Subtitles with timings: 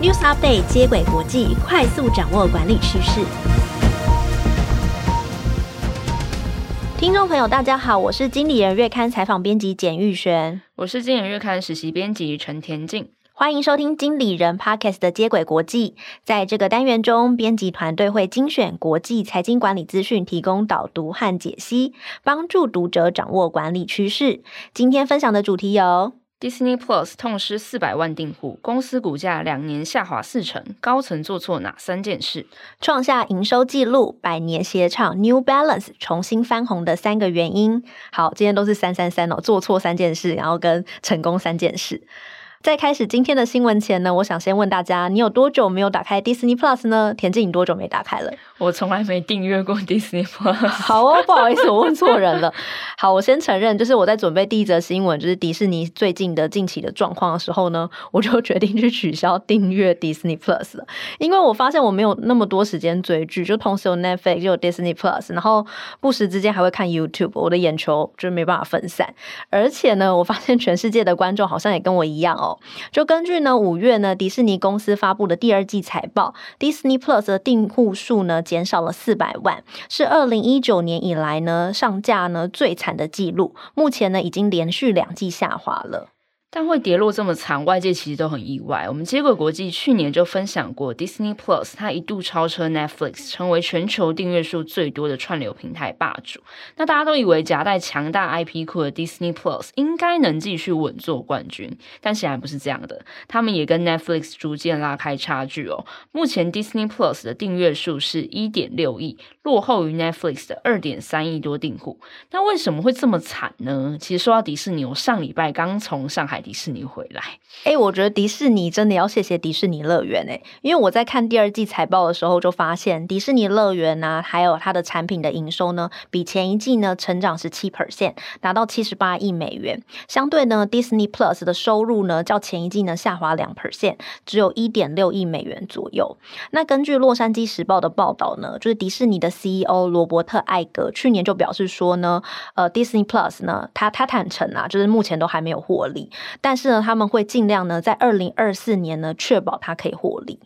[0.00, 3.20] News Update 接轨国际，快速掌握管理趋势。
[6.96, 13.08] 听众朋友，大家好，我是经理人月刊采访编辑简玉璇，我是经理人月刊实习编辑陈田静。
[13.32, 15.96] 欢迎收听经理人 Podcast 的接轨国际。
[16.22, 24.42] 在这个单元中，编辑团队会精选国际财经管理资讯，提供导读和解析，帮助读者掌握管理趋势。
[24.72, 32.46] 今天分享的主题有：Disney Plus 痛失四百万订户，公司股价两年下滑四成，高层做错哪三件事？
[32.80, 37.82] 创下营收纪录，百年鞋厂 New Balance 重新翻红的三个原因。
[38.12, 42.02] 好，今天都是三三三哦，做错三件事，然后跟成功三件事。
[42.60, 47.14] 在开始今天的新闻前呢，我想先问大家，你有多久没有打开 Disney Plus 呢？
[47.16, 48.32] 田静，你多久没打开了？
[48.58, 50.52] 我从来没订阅过 Disney Plus。
[50.66, 52.52] 好哦，不好意思，我问错人了。
[52.98, 60.86] 好，我先承认，就是我在准备第一则新闻，就是迪士尼最近的近期的状况的时候呢，我就决定去取消订阅 Disney Plus 了，
[61.18, 65.64] 因为我发现我没有那么多时间追剧，就同时有 Netflix 又有 Disney Plus，然后
[66.00, 69.14] 不时之间还会看 YouTube，我的眼球就没办法分散。
[69.48, 72.47] 而且呢，我发现全世界的观众好像也跟我一样哦。
[72.92, 86.08] 就根据呢五月呢迪士尼公司发布的第二季财报，Disney Plus 的订户数呢减少了四百万，是二零一九年以来呢上架呢最惨的记录，目前呢已经连续两季下滑了。
[86.50, 88.86] 但会跌落这么惨，外界其实都很意外。
[88.88, 96.40] 我们接轨国际去年就分享过，Disney Plus 它一度超车 Netflix，成为全球订阅数最多的串流平台霸主。
[96.76, 103.04] 那大家都以为夹带强大 IP 库的 Disney Plus 应该能继续稳坐冠军，但显然不是这样的。
[103.28, 105.84] 他们也跟 Netflix 逐渐拉开差距哦。
[106.12, 112.00] 目前 Disney Plus 的订阅数是一点六亿，落后于 Netflix 的二点三亿多订户。
[112.30, 113.98] 那为什么会这么惨呢？
[114.00, 116.37] 其实说到迪士尼，我上礼拜刚从上海。
[116.40, 117.22] 迪士尼回来，
[117.64, 129.82] 哎、我觉得迪士尼真的要谢谢迪士尼乐园哎，因为我在看第二季财报的时候就发现，迪士尼乐园呢，还有它的产品的营收呢，比前一季呢成长十七 percent，达到七十八亿美元。
[130.06, 136.16] 相对呢，Disney Plus 的收入呢，较前一季呢下滑两 percent，只有一点六亿美元左右。
[136.50, 142.22] 那根据洛杉矶时报的报道呢，就是迪士尼的 CEO 罗伯特艾格去年就表示说呢，
[142.54, 146.10] 呃，Disney Plus 呢，他他坦诚啊，就是目前都还没有获利。
[146.40, 150.40] 但是呢，他们会尽量呢，在二零二四年呢，确保它可以获利。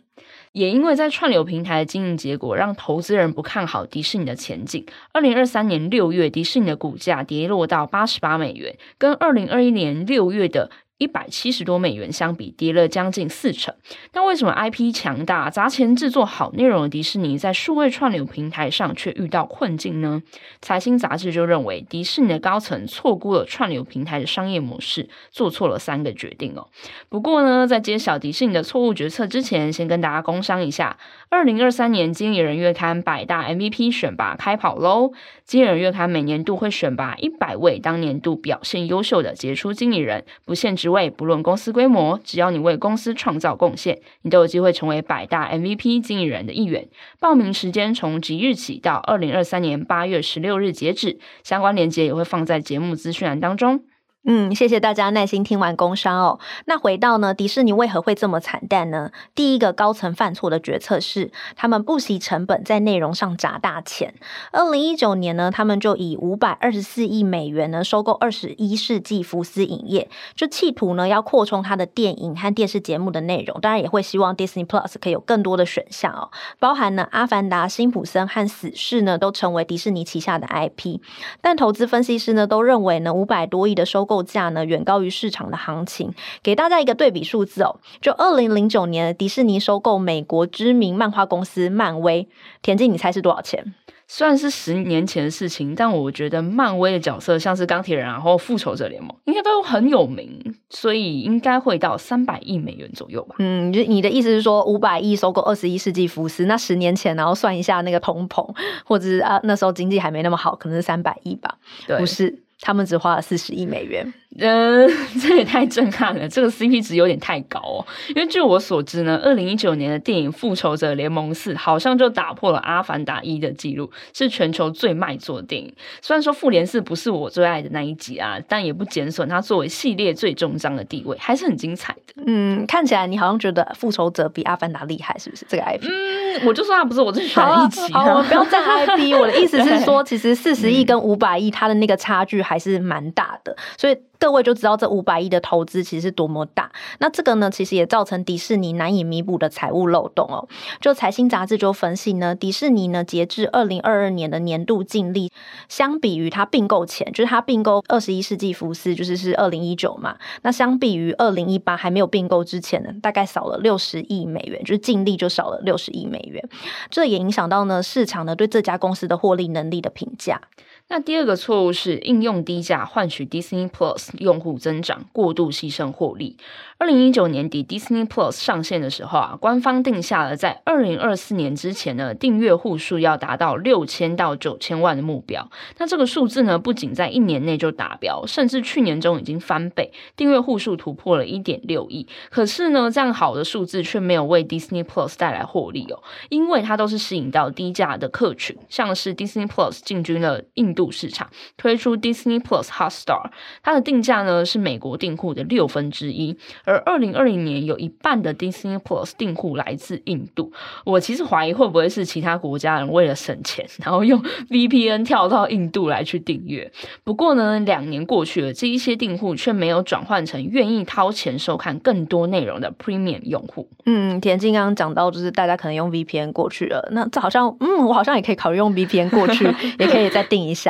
[0.51, 4.85] 也因为在串流平台的经营结果，让投资人不看好迪士尼的前景。
[5.11, 13.73] 二零二三年六月，迪士尼的股价跌落到八十八美元，跟二零二一年六月的一百七十多美元相比，跌了将近四成。
[14.13, 20.21] 那为什么 IP 强大、砸钱制作好内容的迪士尼，在数位串流平台上却遇到困境呢？
[20.61, 26.67] 财新杂志就认为，迪士尼的高层错估了串流平台的商业模式，做错了三个决定哦。
[27.09, 30.97] 不过呢，在揭晓迪士尼的错误决策之前，先跟大家工商一下：
[31.29, 35.11] 二零二三年经理人月刊百大 MVP 选拔开跑喽！
[35.43, 46.89] 经理人月刊每年度会选拔一百位当年度表现优秀的杰出经理人，不限制职位，不论公司规模，只要你为公司创造贡献，你都有机会成为百大 MVP 经理人的一员。
[47.21, 53.85] 报名时间从即日起到二零二三年八月十六日截止，相关链接也会放在节目资讯栏当中。
[54.25, 56.39] 嗯，谢谢大家耐心听完工商哦。
[56.63, 59.11] 那回到呢，迪士尼为何会这么惨淡呢？
[59.35, 64.15] 第一个高层犯错的决策是，他们不惜成本在内容上砸大钱。
[64.53, 81.01] 二零一九年呢，他们就以五百二十四亿美元呢收购二十一世纪福斯影业，就企图呢要扩充他的电影和电视节目的内容，当然也会希望 Disney Plus 可以有更多的选项哦，包含呢《阿凡达》、《辛普森》和《死侍》呢都成为迪士尼旗下的 IP。
[81.41, 84.12] 但投资分析师呢都认为呢，五百多亿的收购。
[84.13, 86.13] 售价呢远高于市场的行情，
[86.43, 92.27] 给大家一个对比数字哦，就二零零九年迪士尼收购美国知名漫画公司漫威，
[92.61, 93.73] 田静，你猜是多少钱？
[94.05, 103.35] 虽然是十年前的事情，但我觉得漫威的角色像是钢铁人，然后复仇者联盟应该都很有名，所以应该会到三百亿美元左右吧。
[103.39, 108.45] 嗯，就你的意思是说五百亿收购二十一世纪福斯，那十年前然后算一下那个通膨，
[108.85, 111.57] 或者是啊那时候经济还没那么好，可能是三百亿吧？
[111.87, 112.42] 对，不是。
[112.63, 114.89] 他们只花了四十亿美元，嗯，
[115.21, 117.85] 这也太震撼了，这个 CP 值有点太高哦。
[118.09, 125.71] 因为据我所知呢，二零一九年的电影《复仇者联盟四》好像就打破了《阿凡达一》的记录，是全球最卖座的电影。
[126.01, 132.23] 虽然说《复联四》不是我最爱的那一集啊，但也不减损它作为系列最终章的地位，还是很精彩的。
[132.25, 135.45] 嗯，看起来你好像觉得《复仇者》比《阿凡达》厉害，是不是？
[135.49, 135.83] 这个 IP？
[135.83, 137.93] 嗯，我就说它不是我最喜欢的一集。
[137.93, 139.13] 好，我们不要站 IP。
[139.19, 142.53] 我的意思是说，其实四十亿跟五百亿它的那个差距还。
[142.53, 143.97] 还是蛮大的，所以。
[144.23, 150.47] 各位就知道这五百亿的投资其实是多么大，那这个呢，其实也造成迪士尼难以弥补的财务漏洞哦。
[150.79, 155.29] 就财新杂志就分析呢，迪士尼呢截至二零二二年的年度净利，
[155.67, 166.41] 相比于它并购前，就是它并购二十一世纪福斯，就是是二零一九嘛，那相比于二零一八还没有并购之前呢，大概少了六十亿美元，就是净利就少了六十亿美元，
[166.89, 170.39] 这也影响到呢市场呢对这家公司的获利能力的评价。
[170.89, 176.37] 那第二个错误是应用低价换取 Disney Plus 用户增长，过度牺牲获利。
[176.77, 185.49] 二零一九年底 Disney Plus 上线的时候啊，官方定下了在二零二四年之前呢，订阅户数要达到六千到九千万的目标。
[185.77, 192.05] 那这个数字呢，不仅在一年内就达标，甚至去年中已经翻倍，订阅户数突破了一点六亿。
[192.29, 203.31] 可是呢，这样好的数字却没有为 Disney Plus 带来获利哦，因为它都是吸引到低价的客群，像是 Disney Plus 进军了印度市场，推出 Disney Plus Hotstar，
[203.63, 210.51] 它的定价呢是美国订户的六分之一，而而二零二零年有一半的 Disney Plus 订户来自印度，
[210.85, 214.19] 我其实怀疑会不会是其他国家人为了省钱，然后用
[214.49, 216.71] VPN 跳到印度来去订阅。
[217.03, 223.69] 不过呢，两年过去了，这一些订户却没有转换成愿意掏钱收看更多内容的 Premium 用户。
[223.85, 229.45] 嗯，田静刚刚讲到，就是大家可能用 VPN 过去了，那这好像，嗯，我好像也可以考虑用 VPN 过去，
[229.77, 230.62] 也可以再订一下。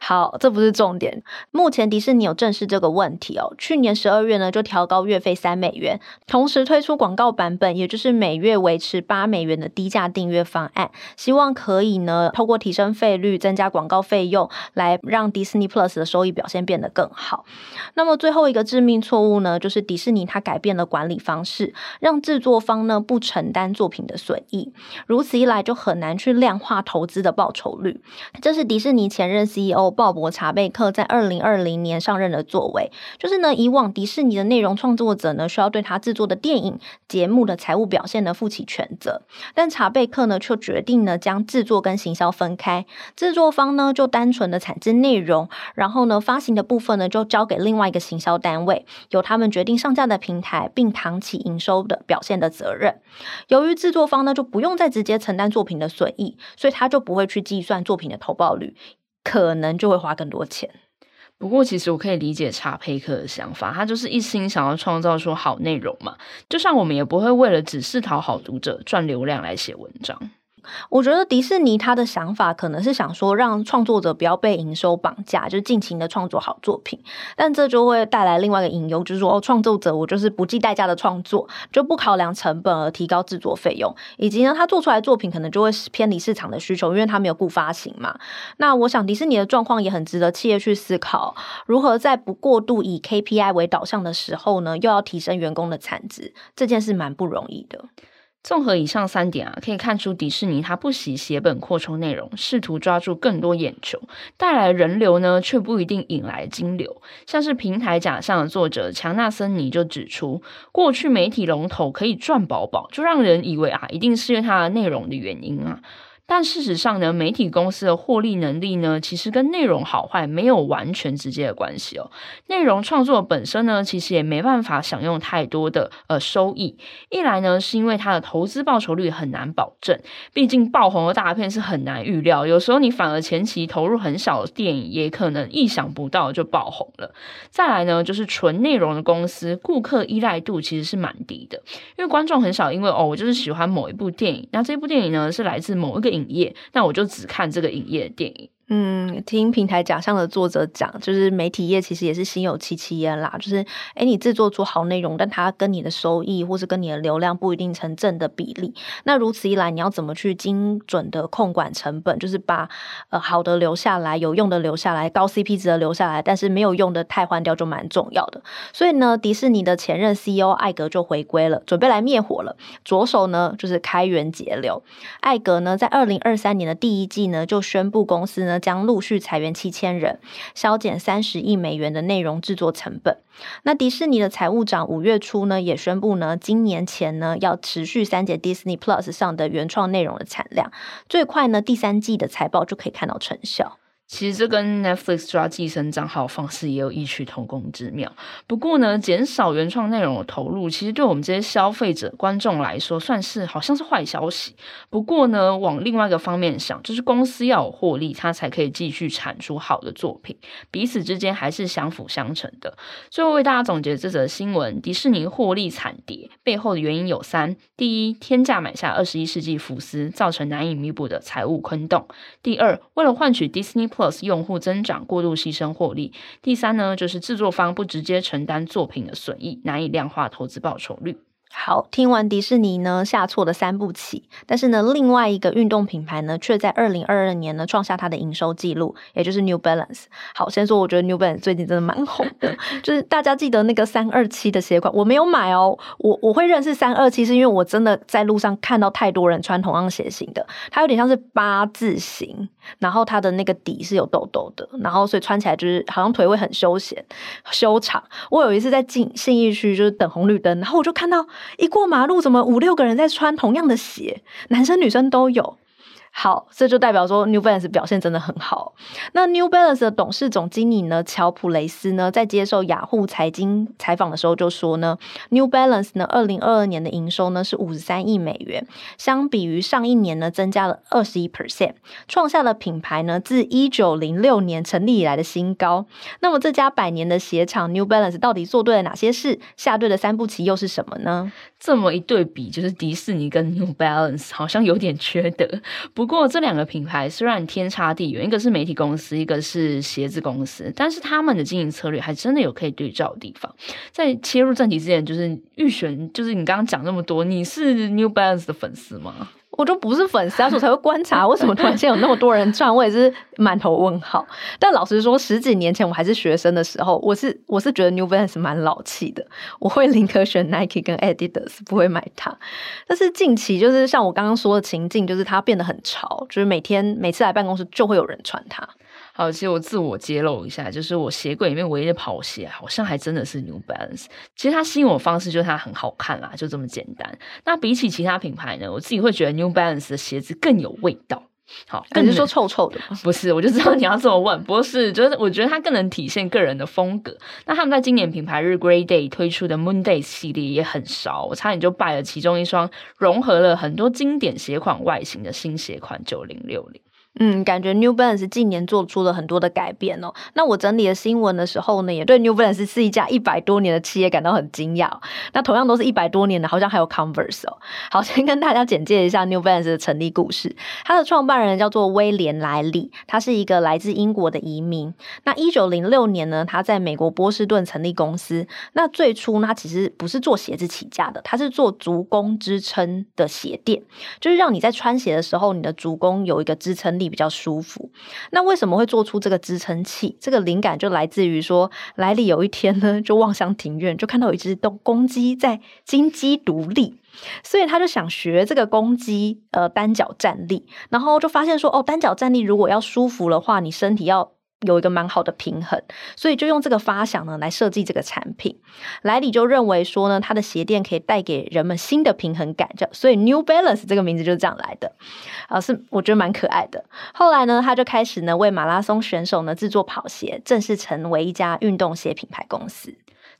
[0.00, 1.22] 好，这不是重点。
[1.52, 5.36] 目前迪士尼有正视这个问题哦，去年十二月呢就调高月费。
[5.36, 17.44] 三美元，同时推出广告版本，也就是每月维持八美元的低价订阅方案，希望可以呢，透过提升费率、增加广告费用，来让 Disney Plus 的收益表现变得更好。
[17.92, 24.72] 那么最后一个致命错误呢，就是迪士尼它改变了管理方式，让制作方呢不承担作品的损益，
[25.06, 28.00] 如此一来就很难去量化投资的报酬率。
[28.40, 35.26] 这是迪士尼前任任 CEO 鲍勃查贝克在二零二零年上任的作为，就是呢，以往迪士尼的内容创作者。
[35.36, 36.78] 呢，需要对他制作的电影
[37.08, 39.22] 节目的财务表现呢负起全责，
[39.54, 42.86] 但查贝克呢却决定呢将制作跟行销分开，
[43.16, 53.00] 制作方呢就单纯的产制内容，然后呢发行的部分呢就交给另外一个行销单位，由他们决定上架的平台，并扛起营收的表现的责任。
[53.48, 58.74] 由于制作方呢就不用再直接承担作品的损益，所以他就不会去计算作品的投报率，
[59.28, 60.70] 可能就会花更多钱。
[61.36, 66.16] 不过，其实我可以理解查佩克的想法，他就是一心想要创造出好内容嘛。
[66.48, 70.16] 就像我们也不会为了只是讨好读者赚流量来写文章。
[70.88, 76.98] 我觉得迪士尼他的想法可能是想说，让创作者不要被营收绑架，就尽情的创作好作品。
[77.36, 88.18] 但这就会带来另外一个隐忧，就是说，哦，创作者我就是不计代价的创作，就不考量成本而提高制作费用，以及呢，他做出来作品可能就会偏离市场的需求，因为他没有顾发行嘛。
[88.58, 91.34] 那我想迪士尼的状况也很值得企业去思考，
[91.66, 97.84] 如何在不过度以 KPI 为导向的时候呢，又要提升员工的产值，这件事蛮不容易的。
[98.46, 104.00] 综合以上三点啊，可以看出迪士尼它不惜血本扩充内容，试图抓住更多眼球，
[104.36, 107.02] 带来人流呢，却不一定引来金流。
[107.26, 110.40] 像是平台假象的作者强纳森尼就指出，
[110.70, 115.80] 过去媒体龙头可以赚饱饱，就让人以为啊，一定是因为它的内容的原因啊。
[116.28, 122.10] 但事实上呢，媒体公司的获利能力呢，其实跟内容好坏没有完全直接的关系哦。
[122.48, 126.76] 内容创作本身呢，其实也没办法享用太多的呃收益。
[127.10, 130.00] 一来呢，是因为它的投资报酬率很难保证，
[130.34, 137.14] 毕竟爆红的大片是很难预料，有时候你反而前期投入很少的电影，也可能意想不到就爆红了。
[137.50, 141.62] 再来呢，就是纯内容的公司，顾客依赖度其实是蛮低的，
[141.96, 146.15] 因为观众很少因为哦，我就是喜欢某一部电影，那这部电影呢是来自某一个。
[146.16, 148.50] 影业，那我就只看这个影业的电影。
[148.68, 153.32] 嗯，听平台奖项的作者讲，就是媒体业其实也是心有戚戚焉啦。
[153.38, 158.74] 就是，诶，你制作出好内容，但它跟你的收益或是跟你的流量不一定成正的比例。
[159.04, 162.18] 那如此一来，你要怎么去精准的控管成本？
[162.18, 162.68] 就是把
[163.10, 168.42] 呃好的留下来，有用的留下来，高 CP 值的留下来，但是没有用的太换掉就蛮重要的。
[168.72, 172.56] 所以呢，迪士尼的前任 CEO 艾格就回归了，准备来灭火了。
[172.84, 174.82] 着手呢就是开源节流。
[175.20, 180.18] 艾格呢在二零二三年的第一季呢就宣布公司呢将陆续裁员七千人，
[180.54, 183.18] 削减三十亿美元的内容制作成本。
[183.64, 190.72] 那迪士尼的财务长五月初呢，也宣布呢，今年前呢要持续删减 Disney Plus 上的原创内容的产量，
[191.08, 193.78] 最快呢第三季的财报就可以看到成效。
[194.06, 198.10] 其实这跟 Netflix 抓寄生账号方式也有异曲同工之妙。
[198.46, 204.54] 不过呢，减少原创内容的投入，其实对我们这些消费者、观众来说，算是好像是坏消息。
[204.90, 210.36] 不过呢，往另外一个方面想，就是公司要有获利，它才可以继续产出好的作品，
[210.70, 212.78] 彼此之间还是相辅相成的。
[213.10, 222.02] 最后为大家总结这则新闻：迪士尼获利惨跌背后的原因有三：第一，天价买下二十一世纪福斯，造成难以弥补的财务坑洞；
[222.40, 223.90] 第二，为了换取 Disney。
[223.96, 226.12] Plus 用户增长过度牺牲获利。
[226.42, 231.16] 第三呢，就是制作方不直接承担作品的损益，难以量化投资报酬率。
[231.58, 240.04] 好，听完迪士尼呢下挫的三步棋，但是呢，另外一个运动品牌呢，却在二零二二年呢创下它的营收纪录，也就是 New Balance。
[240.34, 252.48] 好，先说，我觉得 New Balance 最近真的蛮红的， 就是大家记得那个三二七的鞋款，我没有买哦，我我会认识三二七，是因为我真的在路上看到太多人穿同样鞋型的，它有点像是八字形，
[252.78, 257.04] 然后它的那个底是有痘痘的，然后所以穿起来就是好像腿会很休闲
[257.50, 258.04] 修长。
[258.30, 261.26] 我有一次在进信义区，就是等红绿灯，然后我就看到。
[261.58, 264.22] 一过马路，怎么五六个人在穿同样的鞋？
[264.48, 265.58] 男生女生都有。
[266.18, 268.72] 好，这就代表说 New Balance 表现真的很好。
[269.12, 274.96] 那 New Balance 的董事总经理呢，乔普雷斯呢，在接受雅虎财经采访的时候就说呢
[275.28, 281.74] ，New Balance 呢，二零二二年的营收呢是五十三亿美元，相比于上一年呢增加了二十一 percent，
[282.08, 285.84] 创下了品牌呢自一九零六年成立以来的新高。
[286.20, 289.38] 那么这家百年的鞋厂 New Balance 到底做对了哪些事？
[289.58, 291.30] 下对的三步棋又是什么呢？
[291.60, 295.46] 这么一对比，就是迪士尼跟 New Balance 好像有点缺德。
[295.92, 303.52] 不不过这两个品牌虽然天差地远，一个是媒体公司，一个是鞋子公司，但是他们的经营策略还真的有可以对照的地方。
[303.90, 309.30] 在切入正题之前，就是预选，就是你刚刚讲那么多，你是 New Balance 的粉丝吗？
[309.56, 314.26] 我就不是粉丝，所以才会观察为什么突然间有那么多人转，我也是满头问号。
[314.58, 319.26] 但老实说，十几年前我还是学生的时候，我是我是觉得 New Balance 蛮老气的，
[319.58, 322.36] 我会宁可选 Nike 跟 Adidas，不会买它。
[322.86, 328.68] 但是近期就是像我刚刚说的情境，就是它变得很潮，就是每天每次来办公室就会有人穿它。
[329.16, 334.04] 好，其实我自我揭露一下，就是我鞋柜里面唯一的跑鞋，好像还真的是 New Balance。
[334.36, 337.18] 其实它吸引我方式就是它很好看啦，就这么简单。
[337.46, 341.22] 那比起其他品牌呢，我自己会觉得 New Balance 的鞋子更有味道。
[341.66, 342.78] 好，更是说臭臭的？
[343.04, 344.42] 不是，我就知道你要这么问。
[344.44, 347.16] 不是，就是我觉得它更能体现个人的风格。
[347.46, 352.68] 那他们在今年品牌日 Great Day 推出的 Moon Days 系列也很少，我差点就败了其中一双
[352.98, 356.82] 融合了很多经典鞋款外形的新鞋款九零六零。
[357.18, 360.12] 嗯，感觉 New Balance 近年做出了很多的改变哦。
[360.34, 364.90] 那我整理的新闻的时候呢，也对 New Balance 是一家一百多年的企业感到很惊讶。
[365.32, 367.56] 那同样都是一百多年的，好像还有 Converse 哦。
[367.90, 370.54] 好，先跟大家简介一下 New Balance 的成立故事。
[370.84, 374.92] 它的创办人叫做威廉莱利，他是一个来自英国的移民。
[375.24, 378.46] 那一九零六年呢，他在美国波士顿成立公司。
[378.74, 383.82] 那最初呢，他其实不是做鞋子起家的，他是做足弓支撑的鞋垫，
[384.20, 387.05] 就是让你在穿鞋的时候，你的足弓有一个支撑力。
[387.08, 387.90] 比较舒服。
[388.30, 390.16] 那为什么会做出这个支撑器？
[390.20, 396.98] 这个灵感就来自于说，莱利有一天呢，就望向庭院，就看到一只公鸡在金鸡独立，
[397.42, 404.35] 所以他就想学这个公鸡，呃，单脚站立，然后就发现说，哦，单脚站立如果要舒服的话，你身体要。
[404.62, 405.80] 有一个蛮好的平衡，
[406.16, 408.58] 所以就用这个发想呢来设计这个产品。
[409.02, 414.92] 莱里就认为说呢，他的鞋垫可以带给人们新的平衡感，叫，所以 New Balance 这个名字就是这样来的。
[415.48, 416.84] 啊，是我觉得蛮可爱的。
[417.12, 422.96] 后来呢，他就开始呢为马拉松选手呢制作跑鞋，正式成为一家运动鞋品牌公司。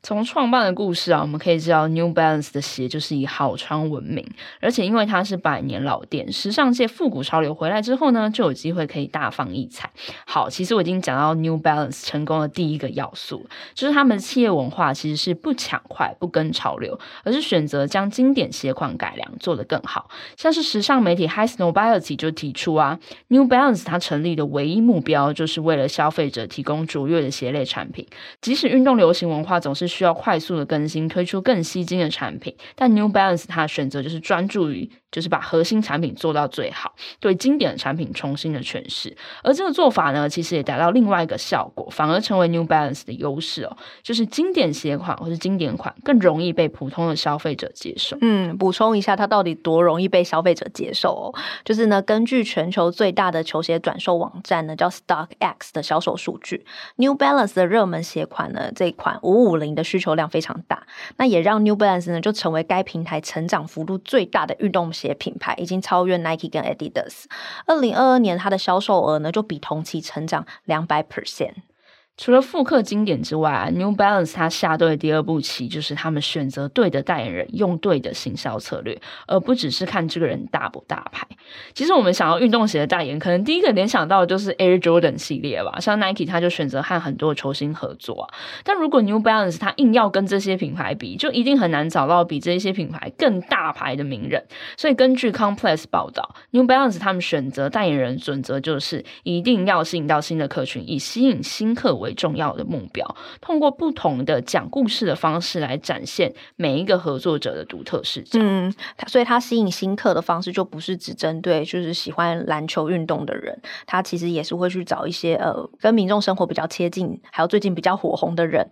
[0.07, 4.25] 从创办的故事啊，我们可以知道 New Balance 的鞋就是以好穿闻名，
[4.61, 9.91] 而且因为它是百年老店，时尚界复古潮流回来之后呢，就有机会可以大放异彩。
[10.25, 20.09] 好，其实我已经讲到 New Balance 成功的第一个要素，就是他们的企业文化其实是不抢快、不跟潮流，而是选择将经典鞋款改良做得更好。
[20.37, 28.07] 像是时尚媒体 High Snobility 就提出啊，New Balance 它成立的唯一目标就是为了消费者提供卓越的鞋类产品，
[28.41, 29.96] 即使运动流行文化总是。
[29.97, 34.91] 需要快速的更新，推出更吸睛的产品，但 New Balance 它选择就是专注于。
[35.13, 48.19] 就是把核心产品做到最好，对经典的产品重新的诠释，而这个做法呢，其实也达到另外一个效果，反而成为 New Balance 的优势哦，就是经典鞋款或是经典款更容易被普通的消费者接受。
[48.21, 51.35] 嗯，补充一下，它到底多容易被消费者接受哦？
[51.65, 67.25] 就是呢，根据全球最大的球鞋转售网站呢，叫 StockX 的销售数据，New Balance 的热门鞋款呢，这款五五零的需求量非常大，那也让 New Balance 呢就成为该平台成长幅度最大的运动鞋品牌，已经超越 Nike 跟 Adidas。
[67.67, 71.55] 二零二二年它的销售额呢就比同期成长两百 percent。
[72.17, 81.27] 除了复刻经典之外啊，New Balance 它下对的第二步棋就是他们选择对的代言人，用对的行销策略，而不只是看这个人大不大牌。
[81.75, 88.35] 其实我们想要运动鞋的代言，可能第一个联想到的就是 Air Jordan 系列吧，像 Nike 他就选择和很多球星合作啊。
[88.65, 94.43] 但如果 New Balance 它硬要跟这些品牌比，就一定很难找到比这些品牌更大牌的名人。
[94.79, 108.39] 所以根据 Complex 报道，New Balance 他们选择代言人准则就是一定要吸引到新的客群，以吸引新客为为重要的目标，通过不同的讲故事的方式来展现每一个合作者的独特视角。
[108.41, 108.73] 嗯，
[109.07, 118.71] 所以他吸引新客的方式就不是只针对就是喜欢篮球运动的人，他其实也是会去找一些呃跟民众生活比较贴近，还有最近比较火红的人，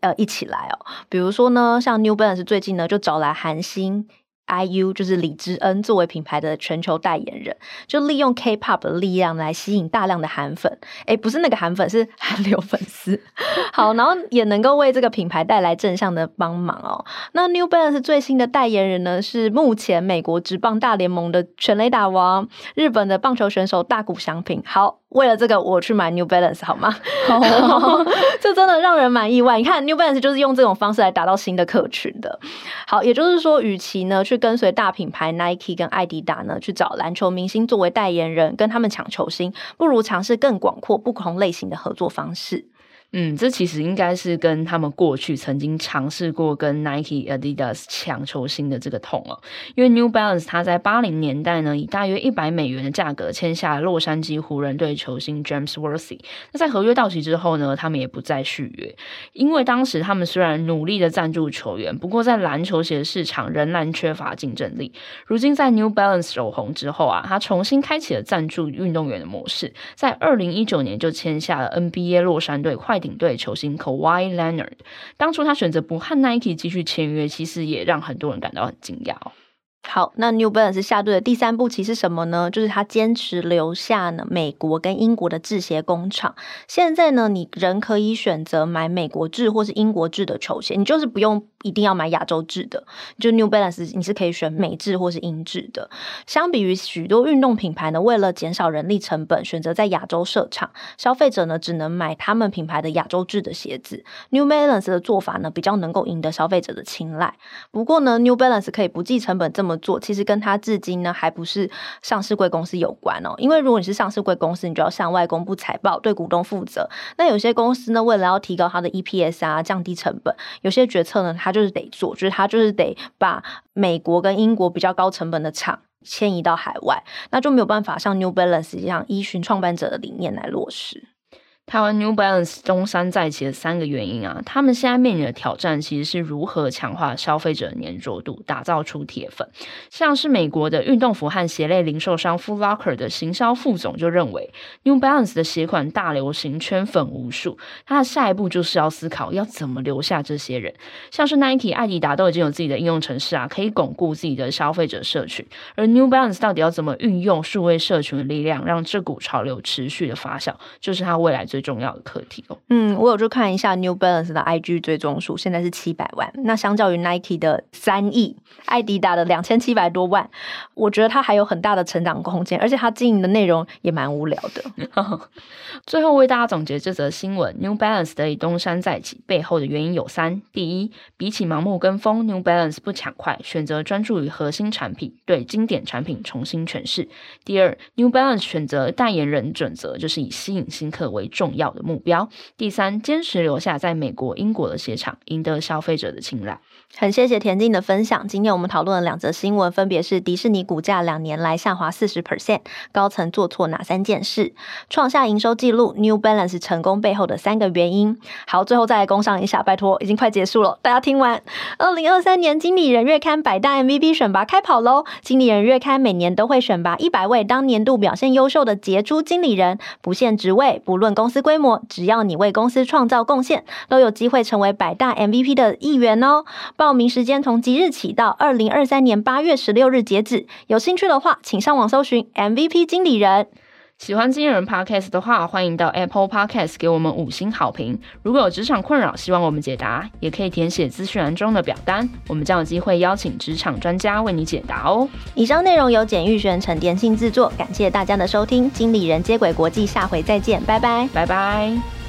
[0.00, 0.86] 呃一起来哦。
[1.08, 4.08] 比如说呢，像 New Balance 最近呢就找来韩星。
[4.50, 13.20] IU 就是李知恩作为品牌的全球代言人，就利用 K-pop 的力量来吸引大量的韩粉，诶，不是那个韩粉，是韩流粉丝。
[13.72, 17.04] 好，然后也能够为这个品牌带来正向的帮忙哦。
[17.32, 24.62] 那 New Balance 最新的代言人呢，是目前美国职棒大联盟的全垒打王，日本的棒球选手大谷翔平。
[24.66, 24.99] 好。
[25.10, 26.94] 为了这个，我去买 New Balance 好吗？
[27.26, 28.04] 好，
[28.40, 29.58] 这真的让人蛮意外。
[29.58, 32.38] 你看，New Balance 就是用这种方式来达到新的客群的。
[32.86, 42.66] 好，也就是说，与其呢去跟随大品牌 Nike 跟艾迪达呢去找篮球明星作为代言人，跟他们抢球星，不如尝试更广阔、不同类型的合作方式。
[43.12, 49.36] 嗯，这其实应该是跟他们过去曾经尝试过跟 Nike、Adidas 抢球星的这个痛哦。
[49.74, 56.20] 因为 New Balance 它在八零年代呢，以大约一百美元的价格签下洛杉矶湖人队球星 James Worthy。
[56.52, 58.94] 那在合约到期之后呢，他们也不再续约。
[59.32, 64.92] 因为当时他们虽然努力的赞助球员，不过在篮球鞋市场仍然缺乏竞争力。
[65.26, 74.74] 如今在 New Balance 走红之后啊，他重新开启了赞助运动员的模式，在二零一九年就签下了 NBA 洛杉矶快顶队球星 Kawhi Leonard，
[75.16, 79.16] 当初他选择不和 Nike 继续签约，其实也让很多人感到很惊讶。
[79.88, 82.50] 好，那 New Balance 下队的第三步棋是什么呢？
[82.50, 86.34] 就是他坚持留下呢美国跟英国的制鞋工厂。
[86.68, 92.84] 现在呢，你仍可以选择买美国制或是英国制的球鞋，你就是不用一定要买亚洲制的。
[93.18, 95.90] 就 New Balance，你是可以选美制或是英制的。
[96.26, 104.04] 相比于许多运动品牌呢，为了减少人力成本，选择在亚洲设厂，消费者呢只能买他们品牌的亚洲制的鞋子。
[104.30, 107.34] New Balance 的做法呢，比较能够赢得消费者的青睐。
[107.70, 111.70] 不过呢，New Balance 可以不计成本这么做，其实跟它至今呢还不是
[112.02, 113.34] 上市贵公司有关哦。
[113.38, 116.88] 因为如果你是上市贵公司，你就要向外公布财报，对股东负责。
[117.18, 131.08] 那有些公司呢，为了要提高它的 EPS 啊，降低成本，有些决策呢，它就是得做，就是他就是得把美国跟英国比较高成本的厂迁移到海外，那就没有办法像 New Balance 一样依循创办者的理念来落实。
[131.70, 139.48] 台湾 New Balance 东山再起的三个原因啊，他们现在面临的挑战其实是如何强化消费者的粘着度，打造出铁粉。
[139.88, 144.50] 像是美国的运动服和鞋类零售商 Foot Locker 的行销副总就认为
[144.82, 147.56] ，New Balance 的鞋款大流行，圈粉无数。
[147.86, 150.74] 他的下一步就是要思考要怎么留下这些人。
[151.12, 155.46] 像是 Nike、艾迪达都已经有自己的应用程式啊，可以巩固自己的消费者社群。
[155.76, 162.58] 而 New Balance 到底要怎么运用数位社群的力量，让这股潮流持续的发酵，就是他未来最重要的课题哦。
[162.68, 166.32] 嗯，我有去看一下 New Balance 的 IG 追踪数，现在是七百万。
[166.44, 170.28] 那相较于 Nike 的三亿，艾迪达的两千七百多万，
[170.74, 175.20] 我觉得它还有很大的成长空间，而且它经营的内容也蛮无聊的。
[175.86, 187.04] 最后为大家总结这则新闻：New Balance 得以东山再起背后的原因有三：第一，比起盲目跟风，New Balance 不抢快，选择专注于核心产品，对经典产品重新诠释；
[187.44, 196.58] 第二，New Balance 选择代言人准则就是以吸引新客为重要的目标；第三，坚持留下在美国、英国的鞋厂，赢得消费者的青睐。
[196.96, 198.26] 很谢谢田静的分享。
[198.26, 202.60] 今天我们讨论了两则新闻，分别是迪士尼股价两年来下滑四十 percent，
[202.90, 204.54] 高层做错哪三件事，
[204.88, 208.18] 创下营收纪录，New Balance 成功背后的三个原因。
[208.46, 211.40] 好，最后再来工商一下，拜托，已经快结束了，大家听完。
[211.78, 215.04] 二零二三年经理人月刊百大 MVP 选拔开跑喽！
[215.22, 226.44] 经理人月刊每年都会选拔一百位当年度表现优秀的杰出经理人，不限职位，不论公司规模，只要你为公司创造贡献，都有机会成为百大 MVP 的一员哦。
[226.76, 230.46] 报名时间从即日起到二零二三年八月十六日截止。
[230.66, 233.48] 有兴趣的话，请上网搜寻 MVP 经理人。
[234.00, 238.00] 喜欢经理人 Podcast 的话，欢迎到 Apple Podcast 给我们五星好评。
[238.22, 245.06] 如果有职场困扰，希望我们解答，也可以填写资讯栏中的表单，我们将有机会邀请职场专家为你解答哦。
[245.34, 248.70] 以上内容由简玉璇陈田信制作，感谢大家的收听。
[248.70, 251.99] 经理人接轨国际，下回再见，拜拜，拜拜。